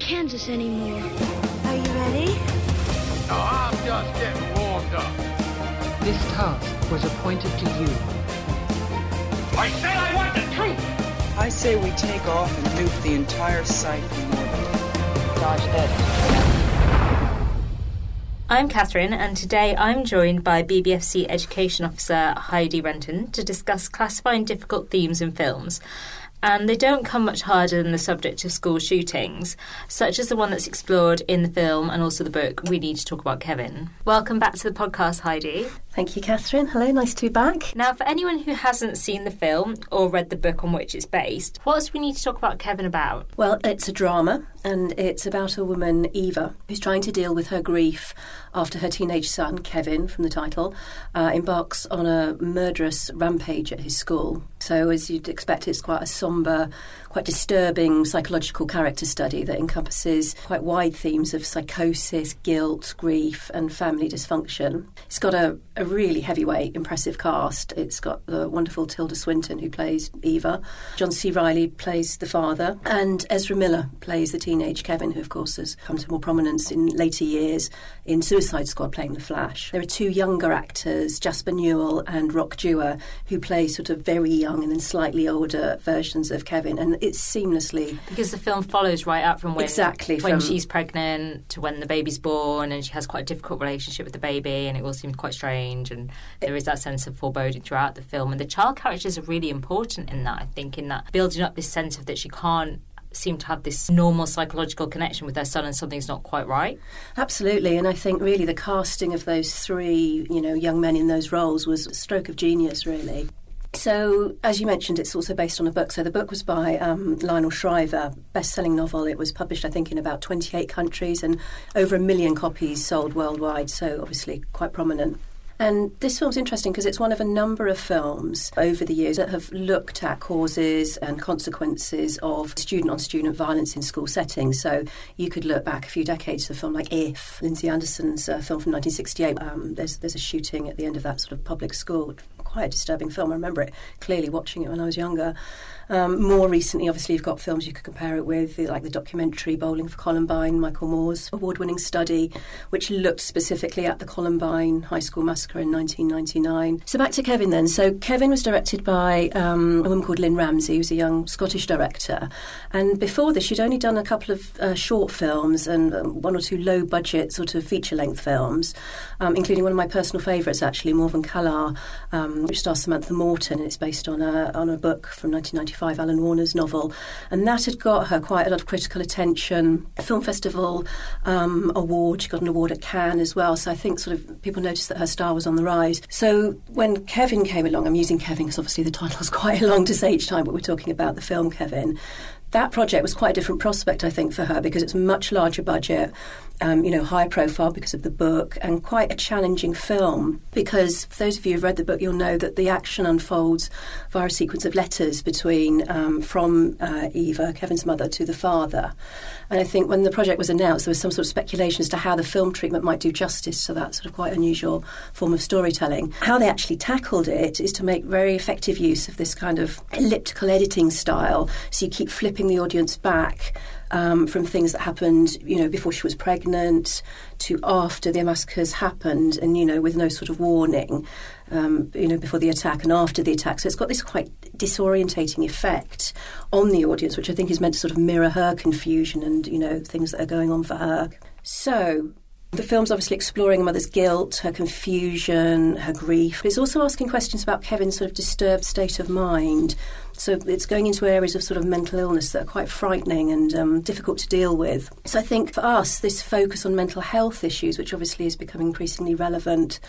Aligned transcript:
Kansas 0.00 0.48
anymore. 0.48 1.02
Are 1.66 1.76
you 1.76 1.92
ready? 1.92 2.26
No, 3.28 3.36
I'm 3.36 3.76
just 3.84 4.18
getting 4.18 4.54
warmed 4.54 4.94
up. 4.94 5.16
This 6.00 6.18
task 6.32 6.90
was 6.90 7.04
appointed 7.04 7.52
to 7.58 7.64
you. 7.78 7.86
I 9.56 9.68
said 9.68 9.96
I 9.96 10.14
want 10.14 10.34
the 10.34 10.40
truth! 10.54 11.38
I 11.38 11.48
say 11.50 11.76
we 11.76 11.90
take 11.90 12.24
off 12.26 12.56
and 12.58 12.66
nuke 12.68 13.02
the 13.02 13.14
entire 13.14 13.62
site 13.64 14.02
from 14.02 14.24
orbit. 14.30 15.36
Dodge 15.36 15.64
dead. 15.64 15.90
I'm 18.48 18.68
Catherine, 18.68 19.12
and 19.12 19.36
today 19.36 19.76
I'm 19.76 20.04
joined 20.04 20.42
by 20.42 20.62
BBFC 20.62 21.26
Education 21.28 21.84
Officer 21.84 22.34
Heidi 22.36 22.80
Renton 22.80 23.30
to 23.32 23.44
discuss 23.44 23.88
classifying 23.88 24.44
difficult 24.44 24.90
themes 24.90 25.20
in 25.20 25.30
films 25.30 25.80
and 26.42 26.68
they 26.68 26.76
don't 26.76 27.04
come 27.04 27.24
much 27.24 27.42
harder 27.42 27.82
than 27.82 27.92
the 27.92 27.98
subject 27.98 28.44
of 28.44 28.52
school 28.52 28.78
shootings, 28.78 29.56
such 29.88 30.18
as 30.18 30.28
the 30.28 30.36
one 30.36 30.50
that's 30.50 30.66
explored 30.66 31.22
in 31.28 31.42
the 31.42 31.48
film 31.48 31.90
and 31.90 32.02
also 32.02 32.24
the 32.24 32.30
book 32.30 32.62
We 32.68 32.78
Need 32.78 32.96
to 32.96 33.04
Talk 33.04 33.20
About 33.20 33.40
Kevin. 33.40 33.90
Welcome 34.04 34.38
back 34.38 34.54
to 34.54 34.70
the 34.70 34.74
podcast, 34.74 35.20
Heidi. 35.20 35.66
Thank 35.92 36.14
you, 36.14 36.22
Catherine. 36.22 36.68
Hello, 36.68 36.88
nice 36.92 37.14
to 37.14 37.22
be 37.22 37.28
back. 37.28 37.74
Now, 37.74 37.92
for 37.92 38.04
anyone 38.04 38.38
who 38.38 38.54
hasn't 38.54 38.96
seen 38.96 39.24
the 39.24 39.30
film 39.30 39.74
or 39.90 40.08
read 40.08 40.30
the 40.30 40.36
book 40.36 40.62
on 40.62 40.72
which 40.72 40.94
it's 40.94 41.04
based, 41.04 41.58
what 41.64 41.74
does 41.74 41.92
We 41.92 41.98
Need 41.98 42.16
to 42.16 42.22
Talk 42.22 42.38
About 42.38 42.60
Kevin 42.60 42.86
about? 42.86 43.28
Well, 43.36 43.58
it's 43.64 43.88
a 43.88 43.92
drama, 43.92 44.46
and 44.62 44.92
it's 44.98 45.26
about 45.26 45.58
a 45.58 45.64
woman, 45.64 46.06
Eva, 46.14 46.54
who's 46.68 46.78
trying 46.78 47.02
to 47.02 47.12
deal 47.12 47.34
with 47.34 47.48
her 47.48 47.60
grief 47.60 48.14
after 48.54 48.78
her 48.78 48.88
teenage 48.88 49.28
son, 49.28 49.58
Kevin, 49.58 50.06
from 50.06 50.22
the 50.22 50.30
title, 50.30 50.74
uh, 51.14 51.32
embarks 51.34 51.86
on 51.86 52.06
a 52.06 52.36
murderous 52.40 53.10
rampage 53.14 53.72
at 53.72 53.80
his 53.80 53.96
school. 53.96 54.44
So, 54.60 54.90
as 54.90 55.10
you'd 55.10 55.28
expect, 55.28 55.66
it's 55.66 55.80
quite 55.80 56.02
a 56.02 56.06
somber, 56.06 56.68
quite 57.08 57.24
disturbing 57.24 58.04
psychological 58.04 58.66
character 58.66 59.06
study 59.06 59.42
that 59.44 59.58
encompasses 59.58 60.34
quite 60.46 60.62
wide 60.62 60.94
themes 60.94 61.34
of 61.34 61.44
psychosis, 61.44 62.34
guilt, 62.42 62.94
grief, 62.96 63.50
and 63.54 63.72
family 63.72 64.08
dysfunction. 64.08 64.86
It's 65.06 65.18
got 65.18 65.34
a, 65.34 65.58
a 65.80 65.84
really 65.84 66.20
heavyweight, 66.20 66.76
impressive 66.76 67.16
cast. 67.16 67.72
It's 67.72 68.00
got 68.00 68.24
the 68.26 68.48
wonderful 68.48 68.86
Tilda 68.86 69.14
Swinton, 69.14 69.58
who 69.58 69.70
plays 69.70 70.10
Eva, 70.22 70.60
John 70.96 71.10
C. 71.10 71.30
Reilly 71.30 71.68
plays 71.68 72.18
the 72.18 72.26
father, 72.26 72.78
and 72.84 73.24
Ezra 73.30 73.56
Miller 73.56 73.88
plays 74.00 74.32
the 74.32 74.38
teenage 74.38 74.84
Kevin, 74.84 75.10
who, 75.12 75.20
of 75.20 75.30
course, 75.30 75.56
has 75.56 75.76
come 75.76 75.96
to 75.96 76.10
more 76.10 76.20
prominence 76.20 76.70
in 76.70 76.88
later 76.88 77.24
years 77.24 77.70
in 78.04 78.20
Suicide 78.20 78.68
Squad 78.68 78.92
playing 78.92 79.14
The 79.14 79.20
Flash. 79.20 79.70
There 79.70 79.80
are 79.80 79.84
two 79.84 80.08
younger 80.10 80.52
actors, 80.52 81.18
Jasper 81.18 81.52
Newell 81.52 82.00
and 82.06 82.34
Rock 82.34 82.56
Duer, 82.56 82.98
who 83.26 83.40
play 83.40 83.66
sort 83.66 83.88
of 83.88 84.02
very 84.02 84.30
young 84.30 84.62
and 84.62 84.70
then 84.70 84.80
slightly 84.80 85.28
older 85.28 85.78
versions 85.80 86.30
of 86.30 86.44
Kevin, 86.44 86.78
and 86.78 86.98
it's 87.00 87.18
seamlessly 87.18 87.98
because 88.08 88.32
the 88.32 88.38
film 88.38 88.62
follows 88.62 89.06
right 89.06 89.24
up 89.24 89.40
from 89.40 89.54
when 89.54 89.64
exactly 89.64 90.18
when 90.20 90.40
she's 90.40 90.66
pregnant 90.66 91.48
to 91.48 91.62
when 91.62 91.80
the 91.80 91.86
baby's 91.86 92.18
born, 92.18 92.70
and 92.70 92.84
she 92.84 92.92
has 92.92 93.06
quite 93.06 93.22
a 93.22 93.24
difficult 93.24 93.60
relationship 93.62 94.04
with 94.04 94.12
the 94.12 94.18
baby, 94.18 94.66
and 94.66 94.76
it 94.76 94.84
all 94.84 94.92
seems 94.92 95.16
quite 95.16 95.32
strange, 95.32 95.69
and 95.70 96.10
there 96.40 96.56
is 96.56 96.64
that 96.64 96.78
sense 96.78 97.06
of 97.06 97.16
foreboding 97.16 97.62
throughout 97.62 97.94
the 97.94 98.02
film, 98.02 98.32
and 98.32 98.40
the 98.40 98.44
child 98.44 98.76
characters 98.76 99.16
are 99.16 99.22
really 99.22 99.50
important 99.50 100.10
in 100.10 100.24
that. 100.24 100.42
I 100.42 100.46
think 100.46 100.78
in 100.78 100.88
that 100.88 101.10
building 101.12 101.42
up 101.42 101.54
this 101.54 101.68
sense 101.68 101.98
of 101.98 102.06
that 102.06 102.18
she 102.18 102.28
can't 102.28 102.80
seem 103.12 103.36
to 103.38 103.46
have 103.46 103.62
this 103.62 103.90
normal 103.90 104.26
psychological 104.26 104.86
connection 104.86 105.26
with 105.26 105.34
their 105.34 105.44
son 105.44 105.64
and 105.64 105.74
something's 105.74 106.08
not 106.08 106.22
quite 106.22 106.46
right. 106.46 106.78
Absolutely, 107.16 107.76
and 107.76 107.86
I 107.88 107.92
think 107.92 108.20
really 108.20 108.44
the 108.44 108.54
casting 108.54 109.14
of 109.14 109.24
those 109.24 109.54
three, 109.54 110.26
you 110.30 110.40
know, 110.40 110.54
young 110.54 110.80
men 110.80 110.96
in 110.96 111.08
those 111.08 111.32
roles 111.32 111.66
was 111.66 111.86
a 111.86 111.94
stroke 111.94 112.28
of 112.28 112.36
genius 112.36 112.86
really. 112.86 113.28
So, 113.72 114.36
as 114.42 114.60
you 114.60 114.66
mentioned, 114.66 114.98
it's 114.98 115.14
also 115.14 115.32
based 115.32 115.60
on 115.60 115.66
a 115.66 115.70
book. 115.70 115.92
So, 115.92 116.02
the 116.02 116.10
book 116.10 116.30
was 116.30 116.42
by 116.42 116.76
um, 116.78 117.18
Lionel 117.20 117.50
Shriver, 117.50 118.12
best-selling 118.32 118.74
novel. 118.74 119.04
It 119.04 119.16
was 119.16 119.30
published, 119.30 119.64
I 119.64 119.70
think, 119.70 119.92
in 119.92 119.98
about 119.98 120.20
28 120.20 120.68
countries 120.68 121.22
and 121.22 121.38
over 121.76 121.94
a 121.94 122.00
million 122.00 122.34
copies 122.34 122.84
sold 122.84 123.14
worldwide. 123.14 123.70
So, 123.70 124.00
obviously, 124.00 124.42
quite 124.52 124.72
prominent. 124.72 125.20
And 125.60 125.94
this 126.00 126.18
film's 126.18 126.38
interesting 126.38 126.72
because 126.72 126.86
it's 126.86 126.98
one 126.98 127.12
of 127.12 127.20
a 127.20 127.24
number 127.24 127.68
of 127.68 127.78
films 127.78 128.50
over 128.56 128.82
the 128.82 128.94
years 128.94 129.18
that 129.18 129.28
have 129.28 129.52
looked 129.52 130.02
at 130.02 130.18
causes 130.18 130.96
and 130.96 131.20
consequences 131.20 132.18
of 132.22 132.58
student 132.58 132.90
on 132.90 132.98
student 132.98 133.36
violence 133.36 133.76
in 133.76 133.82
school 133.82 134.06
settings. 134.06 134.58
So 134.58 134.84
you 135.18 135.28
could 135.28 135.44
look 135.44 135.62
back 135.62 135.84
a 135.84 135.90
few 135.90 136.02
decades 136.02 136.46
to 136.46 136.54
a 136.54 136.56
film 136.56 136.72
like 136.72 136.90
If, 136.90 137.42
Lindsay 137.42 137.68
Anderson's 137.68 138.26
uh, 138.26 138.40
film 138.40 138.60
from 138.60 138.72
1968. 138.72 139.38
Um, 139.38 139.74
there's, 139.74 139.98
there's 139.98 140.14
a 140.14 140.18
shooting 140.18 140.66
at 140.70 140.78
the 140.78 140.86
end 140.86 140.96
of 140.96 141.02
that 141.02 141.20
sort 141.20 141.32
of 141.32 141.44
public 141.44 141.74
school 141.74 142.14
quite 142.50 142.64
a 142.64 142.68
disturbing 142.68 143.10
film. 143.10 143.30
I 143.30 143.34
remember 143.34 143.62
it 143.62 143.72
clearly 144.00 144.28
watching 144.28 144.62
it 144.62 144.68
when 144.68 144.80
I 144.80 144.84
was 144.84 144.96
younger. 144.96 145.34
Um, 145.90 146.22
more 146.22 146.48
recently, 146.48 146.88
obviously, 146.88 147.16
you've 147.16 147.24
got 147.24 147.40
films 147.40 147.66
you 147.66 147.72
could 147.72 147.84
compare 147.84 148.16
it 148.16 148.24
with, 148.24 148.58
like 148.60 148.84
the 148.84 148.90
documentary 148.90 149.56
Bowling 149.56 149.88
for 149.88 149.98
Columbine, 149.98 150.60
Michael 150.60 150.86
Moore's 150.86 151.28
award 151.32 151.58
winning 151.58 151.78
study, 151.78 152.30
which 152.70 152.90
looked 152.90 153.20
specifically 153.20 153.86
at 153.86 153.98
the 153.98 154.04
Columbine 154.04 154.82
High 154.82 155.00
School 155.00 155.24
Massacre 155.24 155.58
in 155.58 155.72
1999. 155.72 156.82
So 156.86 156.96
back 156.96 157.10
to 157.12 157.24
Kevin 157.24 157.50
then. 157.50 157.66
So 157.66 157.92
Kevin 157.94 158.30
was 158.30 158.44
directed 158.44 158.84
by 158.84 159.30
um, 159.30 159.80
a 159.80 159.88
woman 159.88 160.04
called 160.04 160.20
Lynne 160.20 160.36
Ramsay, 160.36 160.76
who's 160.76 160.92
a 160.92 160.94
young 160.94 161.26
Scottish 161.26 161.66
director. 161.66 162.28
And 162.72 163.00
before 163.00 163.32
this, 163.32 163.42
she'd 163.42 163.58
only 163.58 163.78
done 163.78 163.98
a 163.98 164.04
couple 164.04 164.32
of 164.32 164.60
uh, 164.60 164.74
short 164.74 165.10
films 165.10 165.66
and 165.66 165.92
um, 165.92 166.22
one 166.22 166.36
or 166.36 166.40
two 166.40 166.58
low 166.58 166.84
budget 166.84 167.32
sort 167.32 167.56
of 167.56 167.66
feature 167.66 167.96
length 167.96 168.20
films, 168.20 168.74
um, 169.18 169.34
including 169.34 169.64
one 169.64 169.72
of 169.72 169.76
my 169.76 169.88
personal 169.88 170.24
favourites, 170.24 170.62
actually, 170.62 170.92
Morvern 170.92 171.24
Callar, 171.24 171.74
um, 172.40 172.46
which 172.46 172.60
stars 172.60 172.82
Samantha 172.82 173.12
Morton. 173.12 173.58
And 173.58 173.66
it's 173.66 173.76
based 173.76 174.08
on 174.08 174.22
a, 174.22 174.50
on 174.54 174.68
a 174.68 174.76
book 174.76 175.06
from 175.08 175.30
1995 175.30 176.00
Alan 176.00 176.22
Warner's 176.22 176.54
novel, 176.54 176.92
and 177.30 177.46
that 177.46 177.64
had 177.64 177.78
got 177.78 178.08
her 178.08 178.20
quite 178.20 178.46
a 178.46 178.50
lot 178.50 178.60
of 178.60 178.66
critical 178.66 179.00
attention. 179.00 179.86
Film 180.00 180.22
festival 180.22 180.84
um, 181.24 181.72
award, 181.74 182.22
she 182.22 182.28
got 182.28 182.40
an 182.40 182.48
award 182.48 182.72
at 182.72 182.80
Cannes 182.80 183.20
as 183.20 183.34
well. 183.34 183.56
So 183.56 183.70
I 183.70 183.74
think 183.74 183.98
sort 183.98 184.18
of 184.18 184.42
people 184.42 184.62
noticed 184.62 184.88
that 184.88 184.98
her 184.98 185.06
star 185.06 185.34
was 185.34 185.46
on 185.46 185.56
the 185.56 185.62
rise. 185.62 186.02
So 186.08 186.52
when 186.68 187.04
Kevin 187.06 187.44
came 187.44 187.66
along, 187.66 187.86
I'm 187.86 187.94
using 187.94 188.18
Kevin 188.18 188.46
because 188.46 188.58
obviously 188.58 188.84
the 188.84 188.90
title 188.90 189.20
is 189.20 189.30
quite 189.40 189.60
long 189.60 189.84
to 189.86 189.94
say 189.94 190.14
each 190.14 190.26
time, 190.26 190.44
but 190.44 190.54
we're 190.54 190.60
talking 190.60 190.92
about 190.92 191.14
the 191.14 191.22
film 191.22 191.50
Kevin 191.50 191.98
that 192.52 192.72
project 192.72 193.02
was 193.02 193.14
quite 193.14 193.30
a 193.30 193.32
different 193.32 193.60
prospect, 193.60 194.02
I 194.04 194.10
think, 194.10 194.32
for 194.32 194.44
her 194.44 194.60
because 194.60 194.82
it's 194.82 194.94
much 194.94 195.30
larger 195.30 195.62
budget, 195.62 196.12
um, 196.60 196.84
you 196.84 196.90
know, 196.90 197.04
high 197.04 197.28
profile 197.28 197.70
because 197.70 197.94
of 197.94 198.02
the 198.02 198.10
book, 198.10 198.58
and 198.60 198.82
quite 198.82 199.12
a 199.12 199.16
challenging 199.16 199.72
film. 199.72 200.42
Because 200.52 201.04
for 201.06 201.24
those 201.24 201.38
of 201.38 201.46
you 201.46 201.54
who've 201.54 201.62
read 201.62 201.76
the 201.76 201.84
book, 201.84 202.00
you'll 202.00 202.12
know 202.12 202.36
that 202.36 202.56
the 202.56 202.68
action 202.68 203.06
unfolds 203.06 203.70
via 204.10 204.26
a 204.26 204.30
sequence 204.30 204.64
of 204.64 204.74
letters 204.74 205.22
between 205.22 205.88
um, 205.90 206.20
from 206.20 206.76
uh, 206.80 207.08
Eva, 207.14 207.52
Kevin's 207.52 207.86
mother, 207.86 208.08
to 208.08 208.24
the 208.24 208.34
father. 208.34 208.92
And 209.48 209.60
I 209.60 209.64
think 209.64 209.88
when 209.88 210.02
the 210.02 210.10
project 210.10 210.38
was 210.38 210.50
announced, 210.50 210.84
there 210.84 210.90
was 210.90 211.00
some 211.00 211.10
sort 211.10 211.26
of 211.26 211.30
speculation 211.30 211.82
as 211.82 211.88
to 211.90 211.96
how 211.96 212.14
the 212.14 212.22
film 212.22 212.52
treatment 212.52 212.84
might 212.84 213.00
do 213.00 213.10
justice 213.10 213.66
to 213.66 213.74
that 213.74 213.94
sort 213.94 214.06
of 214.06 214.12
quite 214.12 214.32
unusual 214.32 214.84
form 215.12 215.32
of 215.32 215.40
storytelling. 215.40 216.12
How 216.20 216.38
they 216.38 216.48
actually 216.48 216.76
tackled 216.76 217.28
it 217.28 217.60
is 217.60 217.72
to 217.72 217.84
make 217.84 218.04
very 218.04 218.34
effective 218.34 218.78
use 218.78 219.08
of 219.08 219.16
this 219.16 219.34
kind 219.34 219.58
of 219.58 219.80
elliptical 219.92 220.50
editing 220.50 220.90
style. 220.90 221.48
So 221.70 221.86
you 221.86 221.90
keep 221.90 222.10
flipping 222.10 222.39
the 222.46 222.58
audience 222.58 222.96
back 222.96 223.58
um, 223.90 224.26
from 224.26 224.44
things 224.44 224.72
that 224.72 224.80
happened, 224.80 225.36
you 225.42 225.56
know, 225.56 225.68
before 225.68 225.92
she 225.92 226.02
was 226.02 226.14
pregnant 226.14 227.02
to 227.38 227.58
after 227.62 228.12
the 228.12 228.22
massacres 228.22 228.72
happened, 228.72 229.38
and 229.38 229.56
you 229.56 229.64
know, 229.64 229.80
with 229.80 229.96
no 229.96 230.08
sort 230.08 230.28
of 230.28 230.38
warning, 230.38 231.06
um, 231.50 231.90
you 231.94 232.06
know, 232.06 232.18
before 232.18 232.38
the 232.38 232.48
attack 232.48 232.82
and 232.82 232.92
after 232.92 233.22
the 233.22 233.32
attack. 233.32 233.60
So 233.60 233.66
it's 233.66 233.76
got 233.76 233.88
this 233.88 234.02
quite 234.02 234.30
disorientating 234.56 235.44
effect 235.44 236.12
on 236.52 236.70
the 236.70 236.84
audience, 236.84 237.16
which 237.16 237.30
I 237.30 237.34
think 237.34 237.50
is 237.50 237.60
meant 237.60 237.74
to 237.74 237.80
sort 237.80 237.90
of 237.90 237.98
mirror 237.98 238.28
her 238.28 238.54
confusion 238.54 239.22
and 239.22 239.46
you 239.46 239.58
know 239.58 239.80
things 239.80 240.12
that 240.12 240.20
are 240.20 240.26
going 240.26 240.50
on 240.52 240.62
for 240.62 240.76
her. 240.76 241.10
So 241.42 242.12
the 242.52 242.62
film's 242.64 242.90
obviously 242.90 243.14
exploring 243.14 243.60
a 243.60 243.64
mother's 243.64 243.86
guilt, 243.86 244.36
her 244.38 244.50
confusion, 244.50 245.76
her 245.76 245.92
grief. 245.92 246.44
It's 246.44 246.58
also 246.58 246.82
asking 246.82 247.08
questions 247.08 247.44
about 247.44 247.62
Kevin's 247.62 247.96
sort 247.96 248.10
of 248.10 248.16
disturbed 248.16 248.64
state 248.64 248.98
of 248.98 249.08
mind. 249.08 249.76
So 250.20 250.38
it's 250.46 250.66
going 250.66 250.86
into 250.86 251.06
areas 251.06 251.34
of 251.34 251.42
sort 251.42 251.56
of 251.56 251.64
mental 251.64 251.98
illness 251.98 252.32
that 252.32 252.42
are 252.42 252.44
quite 252.46 252.68
frightening 252.68 253.30
and 253.30 253.54
um, 253.54 253.80
difficult 253.80 254.18
to 254.18 254.28
deal 254.28 254.54
with. 254.54 254.90
So 255.06 255.18
I 255.18 255.22
think 255.22 255.54
for 255.54 255.64
us, 255.64 256.00
this 256.00 256.20
focus 256.20 256.66
on 256.66 256.76
mental 256.76 257.00
health 257.00 257.42
issues, 257.42 257.78
which 257.78 257.94
obviously 257.94 258.26
is 258.26 258.36
becoming 258.36 258.66
increasingly 258.66 259.14
relevant 259.14 259.80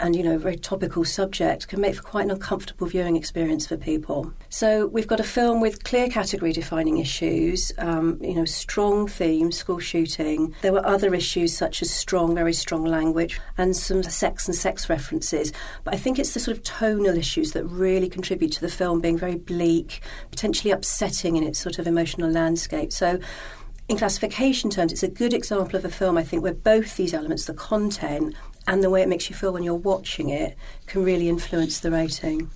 and, 0.00 0.16
you 0.16 0.22
know, 0.22 0.38
very 0.38 0.56
topical 0.56 1.04
subject, 1.04 1.68
can 1.68 1.80
make 1.80 1.94
for 1.94 2.02
quite 2.02 2.24
an 2.24 2.30
uncomfortable 2.30 2.86
viewing 2.86 3.16
experience 3.16 3.66
for 3.66 3.76
people. 3.76 4.32
So 4.48 4.86
we've 4.86 5.06
got 5.06 5.20
a 5.20 5.24
film 5.24 5.60
with 5.60 5.84
clear 5.84 6.08
category 6.08 6.52
defining 6.52 6.98
issues, 6.98 7.72
um, 7.78 8.18
you 8.22 8.34
know, 8.34 8.44
strong 8.44 9.06
themes, 9.06 9.56
school 9.56 9.78
shooting. 9.78 10.54
There 10.62 10.72
were 10.72 10.86
other 10.86 11.14
issues 11.14 11.56
such 11.56 11.82
as 11.82 11.90
strong, 11.90 12.34
very 12.34 12.52
strong 12.52 12.84
language 12.84 13.40
and 13.56 13.76
some 13.76 14.02
sex 14.02 14.46
and 14.46 14.56
sex 14.56 14.88
references. 14.88 15.52
But 15.84 15.94
I 15.94 15.96
think 15.96 16.18
it's 16.18 16.34
the 16.34 16.40
sort 16.40 16.56
of 16.56 16.62
tonal 16.62 17.16
issues 17.16 17.52
that 17.52 17.64
really 17.64 18.08
contribute 18.08 18.52
to 18.52 18.60
the 18.60 18.68
film 18.68 19.00
being 19.00 19.18
very 19.18 19.36
bleak, 19.36 20.02
potentially 20.30 20.70
upsetting 20.70 21.36
in 21.36 21.44
its 21.44 21.58
sort 21.58 21.78
of 21.78 21.86
emotional 21.86 22.30
landscape. 22.30 22.92
So 22.92 23.18
in 23.88 23.98
classification 23.98 24.70
terms, 24.70 24.92
it's 24.92 25.02
a 25.02 25.08
good 25.08 25.34
example 25.34 25.76
of 25.76 25.84
a 25.84 25.90
film, 25.90 26.16
I 26.16 26.22
think, 26.22 26.42
where 26.42 26.54
both 26.54 26.96
these 26.96 27.12
elements, 27.12 27.44
the 27.44 27.52
content 27.54 28.34
and 28.66 28.82
the 28.82 28.90
way 28.90 29.02
it 29.02 29.08
makes 29.08 29.28
you 29.28 29.36
feel 29.36 29.52
when 29.52 29.62
you're 29.62 29.74
watching 29.74 30.30
it, 30.30 30.56
can 30.86 31.04
really 31.04 31.28
influence 31.28 31.80
the 31.80 31.90
rating. 31.90 32.50